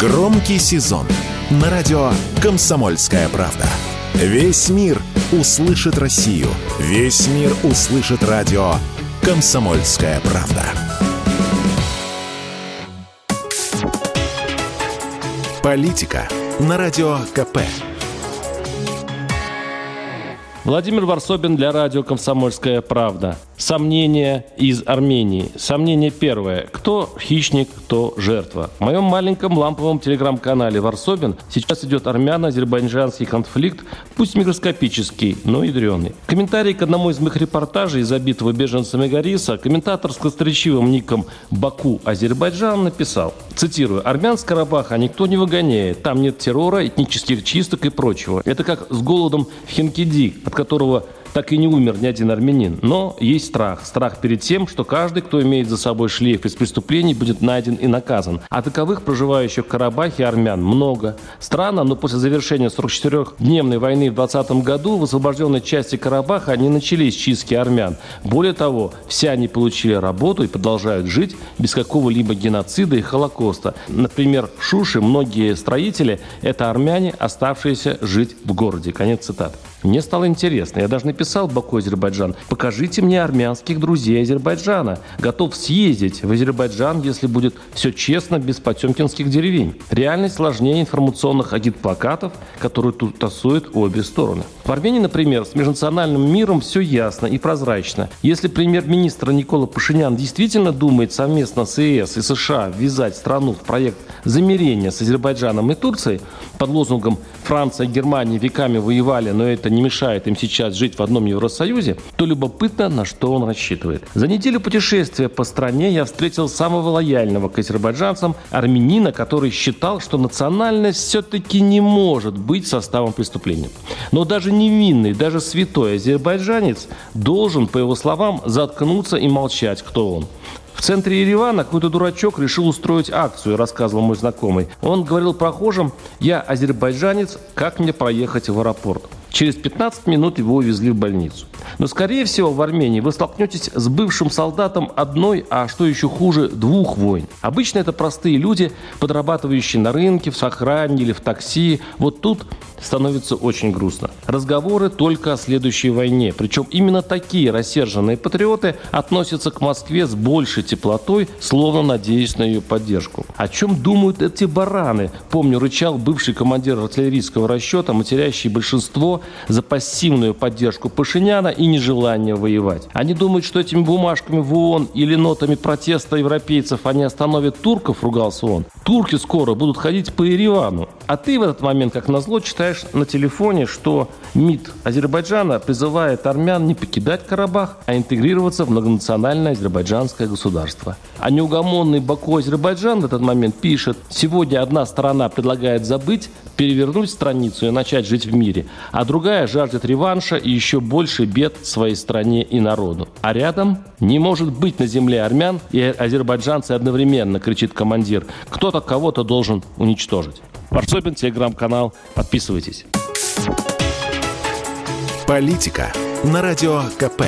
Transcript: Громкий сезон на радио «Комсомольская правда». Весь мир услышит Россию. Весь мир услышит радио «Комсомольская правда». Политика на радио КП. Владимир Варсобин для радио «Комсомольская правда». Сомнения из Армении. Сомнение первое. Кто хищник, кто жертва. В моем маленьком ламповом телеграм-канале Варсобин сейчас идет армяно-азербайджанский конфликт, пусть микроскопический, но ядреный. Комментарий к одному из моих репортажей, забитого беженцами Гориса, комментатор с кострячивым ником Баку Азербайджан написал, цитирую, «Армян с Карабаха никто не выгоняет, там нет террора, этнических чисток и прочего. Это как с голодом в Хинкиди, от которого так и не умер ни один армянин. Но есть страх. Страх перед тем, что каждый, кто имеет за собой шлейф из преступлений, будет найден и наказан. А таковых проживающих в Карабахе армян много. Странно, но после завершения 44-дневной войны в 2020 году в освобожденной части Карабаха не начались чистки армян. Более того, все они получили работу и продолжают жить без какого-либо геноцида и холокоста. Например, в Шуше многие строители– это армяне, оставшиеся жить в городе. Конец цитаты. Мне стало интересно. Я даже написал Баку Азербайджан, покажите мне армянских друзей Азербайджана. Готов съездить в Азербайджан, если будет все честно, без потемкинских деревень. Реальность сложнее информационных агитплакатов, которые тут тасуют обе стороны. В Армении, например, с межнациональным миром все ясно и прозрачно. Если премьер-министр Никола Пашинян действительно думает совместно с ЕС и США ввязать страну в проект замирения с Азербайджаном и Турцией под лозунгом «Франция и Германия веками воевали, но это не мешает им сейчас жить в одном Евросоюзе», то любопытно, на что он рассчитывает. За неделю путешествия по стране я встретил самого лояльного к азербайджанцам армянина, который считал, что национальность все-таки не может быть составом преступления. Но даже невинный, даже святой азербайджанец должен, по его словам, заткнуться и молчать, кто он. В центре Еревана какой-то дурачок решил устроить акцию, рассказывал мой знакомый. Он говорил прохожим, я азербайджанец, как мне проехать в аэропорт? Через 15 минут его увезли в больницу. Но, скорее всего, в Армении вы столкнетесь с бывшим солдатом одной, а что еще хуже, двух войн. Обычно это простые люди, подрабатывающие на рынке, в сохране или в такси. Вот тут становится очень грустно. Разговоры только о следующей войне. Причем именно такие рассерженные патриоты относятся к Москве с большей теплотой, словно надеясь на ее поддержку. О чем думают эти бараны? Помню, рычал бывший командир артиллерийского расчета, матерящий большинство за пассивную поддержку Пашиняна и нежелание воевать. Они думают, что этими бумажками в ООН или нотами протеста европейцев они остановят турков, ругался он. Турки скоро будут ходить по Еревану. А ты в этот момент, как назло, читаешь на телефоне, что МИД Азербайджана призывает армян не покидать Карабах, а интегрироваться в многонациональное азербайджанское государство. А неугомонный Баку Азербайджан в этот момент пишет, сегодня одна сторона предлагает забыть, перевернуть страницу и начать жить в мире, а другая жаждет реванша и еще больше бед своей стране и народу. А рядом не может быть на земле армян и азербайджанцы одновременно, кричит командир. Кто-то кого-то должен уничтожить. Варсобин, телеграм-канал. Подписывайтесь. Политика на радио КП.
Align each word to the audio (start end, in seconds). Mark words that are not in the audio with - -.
Громкий 0.00 0.58
сезон 0.58 1.06
на 1.50 1.68
радио 1.68 2.10
«Комсомольская 2.42 3.28
правда». 3.28 3.66
Весь 4.14 4.70
мир 4.70 4.98
услышит 5.30 5.98
Россию. 5.98 6.46
Весь 6.78 7.28
мир 7.28 7.52
услышит 7.64 8.22
радио 8.22 8.76
«Комсомольская 9.20 10.18
правда». 10.20 10.64
Политика 15.62 16.26
на 16.60 16.78
радио 16.78 17.18
КП. 17.34 17.58
Владимир 20.64 21.04
Варсобин 21.04 21.56
для 21.56 21.72
радио 21.72 22.02
«Комсомольская 22.02 22.80
правда». 22.80 23.36
Сомнения 23.60 24.46
из 24.56 24.82
Армении. 24.86 25.52
Сомнение 25.54 26.10
первое. 26.10 26.66
Кто 26.72 27.14
хищник, 27.20 27.68
кто 27.68 28.14
жертва. 28.16 28.70
В 28.78 28.80
моем 28.80 29.04
маленьком 29.04 29.58
ламповом 29.58 29.98
телеграм-канале 29.98 30.80
Варсобин 30.80 31.36
сейчас 31.50 31.84
идет 31.84 32.06
армяно-азербайджанский 32.06 33.26
конфликт, 33.26 33.84
пусть 34.16 34.34
микроскопический, 34.34 35.36
но 35.44 35.62
ядреный. 35.62 36.14
Комментарий 36.24 36.72
к 36.72 36.80
одному 36.80 37.10
из 37.10 37.20
моих 37.20 37.36
репортажей, 37.36 38.02
забитого 38.02 38.52
беженцами 38.52 39.08
Гориса, 39.08 39.58
комментатор 39.58 40.10
с 40.10 40.16
кострячивым 40.16 40.90
ником 40.90 41.26
Баку 41.50 42.00
Азербайджан 42.04 42.84
написал, 42.84 43.34
цитирую, 43.56 44.08
«Армян 44.08 44.38
с 44.38 44.42
Карабаха 44.42 44.96
никто 44.96 45.26
не 45.26 45.36
выгоняет, 45.36 46.02
там 46.02 46.22
нет 46.22 46.38
террора, 46.38 46.86
этнических 46.86 47.44
чисток 47.44 47.84
и 47.84 47.90
прочего. 47.90 48.40
Это 48.46 48.64
как 48.64 48.86
с 48.88 49.02
голодом 49.02 49.46
в 49.66 49.70
Хинкиди, 49.70 50.36
от 50.46 50.54
которого 50.54 51.04
так 51.32 51.52
и 51.52 51.58
не 51.58 51.68
умер 51.68 51.96
ни 52.00 52.06
один 52.06 52.30
армянин. 52.30 52.78
Но 52.82 53.16
есть 53.20 53.46
страх. 53.46 53.84
Страх 53.84 54.18
перед 54.18 54.40
тем, 54.40 54.66
что 54.66 54.84
каждый, 54.84 55.22
кто 55.22 55.40
имеет 55.42 55.68
за 55.68 55.76
собой 55.76 56.08
шлейф 56.08 56.44
из 56.44 56.54
преступлений, 56.54 57.14
будет 57.14 57.40
найден 57.40 57.74
и 57.74 57.86
наказан. 57.86 58.40
А 58.48 58.62
таковых 58.62 59.02
проживающих 59.02 59.64
в 59.64 59.68
Карабахе 59.68 60.26
армян 60.26 60.62
много. 60.62 61.16
Странно, 61.38 61.84
но 61.84 61.96
после 61.96 62.18
завершения 62.18 62.68
44-дневной 62.68 63.78
войны 63.78 64.10
в 64.10 64.14
2020 64.14 64.64
году 64.64 64.96
в 64.96 65.04
освобожденной 65.04 65.60
части 65.60 65.96
Карабаха 65.96 66.56
не 66.56 66.68
начались 66.68 67.14
чистки 67.14 67.54
армян. 67.54 67.96
Более 68.24 68.52
того, 68.52 68.92
все 69.08 69.30
они 69.30 69.48
получили 69.48 69.94
работу 69.94 70.42
и 70.42 70.48
продолжают 70.48 71.06
жить 71.06 71.36
без 71.58 71.74
какого-либо 71.74 72.34
геноцида 72.34 72.96
и 72.96 73.02
холокоста. 73.02 73.74
Например, 73.88 74.48
в 74.58 74.64
Шуше 74.64 75.00
многие 75.00 75.54
строители– 75.54 76.20
это 76.42 76.70
армяне, 76.70 77.14
оставшиеся 77.18 77.98
жить 78.00 78.36
в 78.44 78.54
городе. 78.54 78.92
Конец 78.92 79.26
цитаты. 79.26 79.56
Мне 79.82 80.02
стало 80.02 80.26
интересно. 80.26 80.80
Я 80.80 80.88
даже 80.88 81.06
написал 81.06 81.48
Баку 81.48 81.78
Азербайджан, 81.78 82.34
покажите 82.48 83.00
мне 83.00 83.22
армянских 83.22 83.80
друзей 83.80 84.22
Азербайджана. 84.22 84.98
Готов 85.18 85.56
съездить 85.56 86.22
в 86.22 86.30
Азербайджан, 86.30 87.00
если 87.00 87.26
будет 87.26 87.54
все 87.72 87.90
честно, 87.90 88.38
без 88.38 88.60
потемкинских 88.60 89.30
деревень. 89.30 89.80
Реальность 89.90 90.34
сложнее 90.34 90.82
информационных 90.82 91.54
агитплакатов, 91.54 92.32
которые 92.58 92.92
тут 92.92 93.18
тасуют 93.18 93.70
обе 93.74 94.02
стороны. 94.02 94.42
В 94.64 94.72
Армении, 94.72 95.00
например, 95.00 95.46
с 95.46 95.54
межнациональным 95.54 96.30
миром 96.30 96.60
все 96.60 96.80
ясно 96.80 97.26
и 97.26 97.38
прозрачно. 97.38 98.10
Если 98.22 98.48
премьер-министр 98.48 99.32
Никола 99.32 99.66
Пашинян 99.66 100.14
действительно 100.14 100.72
думает 100.72 101.12
совместно 101.12 101.64
с 101.64 101.78
ЕС 101.78 102.18
и 102.18 102.22
США 102.22 102.68
ввязать 102.68 103.16
страну 103.16 103.54
в 103.54 103.60
проект 103.60 103.98
замирения 104.24 104.90
с 104.90 105.00
Азербайджаном 105.00 105.70
и 105.72 105.74
Турцией 105.74 106.20
под 106.58 106.68
лозунгом 106.68 107.18
«Франция 107.44 107.86
и 107.86 107.90
Германия 107.90 108.38
веками 108.38 108.78
воевали, 108.78 109.30
но 109.30 109.44
это 109.44 109.69
не 109.70 109.82
мешает 109.82 110.26
им 110.26 110.36
сейчас 110.36 110.74
жить 110.74 110.98
в 110.98 111.02
одном 111.02 111.26
Евросоюзе», 111.26 111.96
то 112.16 112.26
любопытно, 112.26 112.88
на 112.88 113.04
что 113.04 113.32
он 113.32 113.44
рассчитывает. 113.44 114.04
За 114.14 114.26
неделю 114.26 114.60
путешествия 114.60 115.28
по 115.28 115.44
стране 115.44 115.90
я 115.92 116.04
встретил 116.04 116.48
самого 116.48 116.90
лояльного 116.90 117.48
к 117.48 117.58
азербайджанцам 117.58 118.34
армянина, 118.50 119.12
который 119.12 119.50
считал, 119.50 120.00
что 120.00 120.18
национальность 120.18 120.98
все-таки 120.98 121.60
не 121.60 121.80
может 121.80 122.36
быть 122.36 122.66
составом 122.66 123.12
преступления. 123.12 123.70
Но 124.12 124.24
даже 124.24 124.52
невинный, 124.52 125.14
даже 125.14 125.40
святой 125.40 125.96
азербайджанец 125.96 126.88
должен, 127.14 127.66
по 127.66 127.78
его 127.78 127.94
словам, 127.94 128.42
заткнуться 128.44 129.16
и 129.16 129.28
молчать, 129.28 129.82
кто 129.82 130.14
он. 130.14 130.26
В 130.80 130.82
центре 130.82 131.20
Еревана 131.20 131.62
какой-то 131.62 131.90
дурачок 131.90 132.38
решил 132.38 132.66
устроить 132.66 133.10
акцию, 133.10 133.58
рассказывал 133.58 134.02
мой 134.02 134.16
знакомый. 134.16 134.68
Он 134.80 135.04
говорил 135.04 135.34
прохожим, 135.34 135.92
я 136.20 136.40
азербайджанец, 136.40 137.38
как 137.54 137.78
мне 137.80 137.92
проехать 137.92 138.48
в 138.48 138.58
аэропорт? 138.58 139.02
Через 139.30 139.54
15 139.54 140.06
минут 140.06 140.38
его 140.38 140.56
увезли 140.56 140.90
в 140.90 140.96
больницу. 140.96 141.46
Но, 141.78 141.86
скорее 141.86 142.24
всего, 142.24 142.52
в 142.52 142.60
Армении 142.60 143.00
вы 143.00 143.12
столкнетесь 143.12 143.70
с 143.72 143.88
бывшим 143.88 144.30
солдатом 144.30 144.90
одной, 144.96 145.46
а 145.50 145.68
что 145.68 145.86
еще 145.86 146.08
хуже, 146.08 146.48
двух 146.48 146.98
войн. 146.98 147.26
Обычно 147.40 147.78
это 147.78 147.92
простые 147.92 148.36
люди, 148.36 148.72
подрабатывающие 148.98 149.80
на 149.80 149.92
рынке, 149.92 150.30
в 150.30 150.36
сохране 150.36 151.02
или 151.02 151.12
в 151.12 151.20
такси. 151.20 151.80
Вот 151.98 152.20
тут 152.20 152.46
становится 152.82 153.36
очень 153.36 153.72
грустно. 153.72 154.10
Разговоры 154.26 154.90
только 154.90 155.32
о 155.32 155.36
следующей 155.36 155.90
войне. 155.90 156.32
Причем 156.36 156.66
именно 156.70 157.02
такие 157.02 157.50
рассерженные 157.50 158.16
патриоты 158.16 158.76
относятся 158.90 159.50
к 159.50 159.60
Москве 159.60 160.06
с 160.06 160.14
большей 160.14 160.62
теплотой, 160.62 161.28
словно 161.40 161.82
надеясь 161.82 162.36
на 162.38 162.44
ее 162.44 162.60
поддержку. 162.60 163.26
О 163.36 163.48
чем 163.48 163.82
думают 163.82 164.22
эти 164.22 164.44
бараны? 164.44 165.10
Помню, 165.30 165.58
рычал 165.58 165.98
бывший 165.98 166.34
командир 166.34 166.78
артиллерийского 166.78 167.48
расчета, 167.48 167.92
матерящий 167.92 168.50
большинство 168.50 169.20
за 169.48 169.62
пассивную 169.62 170.34
поддержку 170.34 170.88
Пашиняна 170.88 171.48
и 171.48 171.66
нежелание 171.66 172.34
воевать. 172.34 172.88
Они 172.92 173.14
думают, 173.14 173.44
что 173.44 173.60
этими 173.60 173.82
бумажками 173.82 174.40
в 174.40 174.54
ООН 174.54 174.88
или 174.94 175.14
нотами 175.14 175.54
протеста 175.54 176.16
европейцев 176.16 176.80
они 176.84 177.04
остановят 177.04 177.60
турков, 177.60 178.02
ругался 178.02 178.46
он. 178.46 178.64
Турки 178.84 179.16
скоро 179.16 179.54
будут 179.54 179.76
ходить 179.76 180.12
по 180.12 180.22
Еревану. 180.22 180.88
А 181.06 181.16
ты 181.16 181.38
в 181.38 181.42
этот 181.42 181.60
момент, 181.60 181.92
как 181.92 182.08
назло, 182.08 182.40
читаешь 182.74 182.92
на 182.92 183.04
телефоне, 183.04 183.66
что 183.66 184.08
МИД 184.34 184.70
Азербайджана 184.84 185.58
призывает 185.58 186.26
армян 186.26 186.66
не 186.66 186.74
покидать 186.74 187.26
Карабах, 187.26 187.78
а 187.86 187.96
интегрироваться 187.96 188.64
в 188.64 188.70
многонациональное 188.70 189.52
азербайджанское 189.52 190.28
государство. 190.28 190.96
А 191.18 191.30
неугомонный 191.30 192.00
Баку 192.00 192.36
Азербайджан 192.36 193.00
в 193.00 193.04
этот 193.06 193.22
момент 193.22 193.56
пишет, 193.56 193.96
сегодня 194.08 194.62
одна 194.62 194.86
сторона 194.86 195.28
предлагает 195.28 195.84
забыть, 195.84 196.30
перевернуть 196.56 197.10
страницу 197.10 197.66
и 197.66 197.70
начать 197.70 198.06
жить 198.06 198.26
в 198.26 198.34
мире, 198.34 198.66
а 198.92 199.04
другая 199.04 199.46
жаждет 199.46 199.84
реванша 199.84 200.36
и 200.36 200.50
еще 200.50 200.80
больше 200.80 201.24
бед 201.24 201.66
своей 201.66 201.96
стране 201.96 202.42
и 202.42 202.60
народу. 202.60 203.08
А 203.22 203.32
рядом 203.32 203.78
не 203.98 204.18
может 204.18 204.52
быть 204.52 204.78
на 204.78 204.86
земле 204.86 205.22
армян 205.22 205.60
и 205.72 205.80
азербайджанцы 205.80 206.72
одновременно, 206.72 207.40
кричит 207.40 207.72
командир. 207.72 208.26
Кто-то 208.48 208.80
кого-то 208.80 209.24
должен 209.24 209.62
уничтожить. 209.76 210.42
Варсобин, 210.70 211.14
телеграм-канал. 211.14 211.92
Подписывайтесь. 212.14 212.84
Политика 215.26 215.92
на 216.24 216.42
радио 216.42 216.82
КП. 216.98 217.22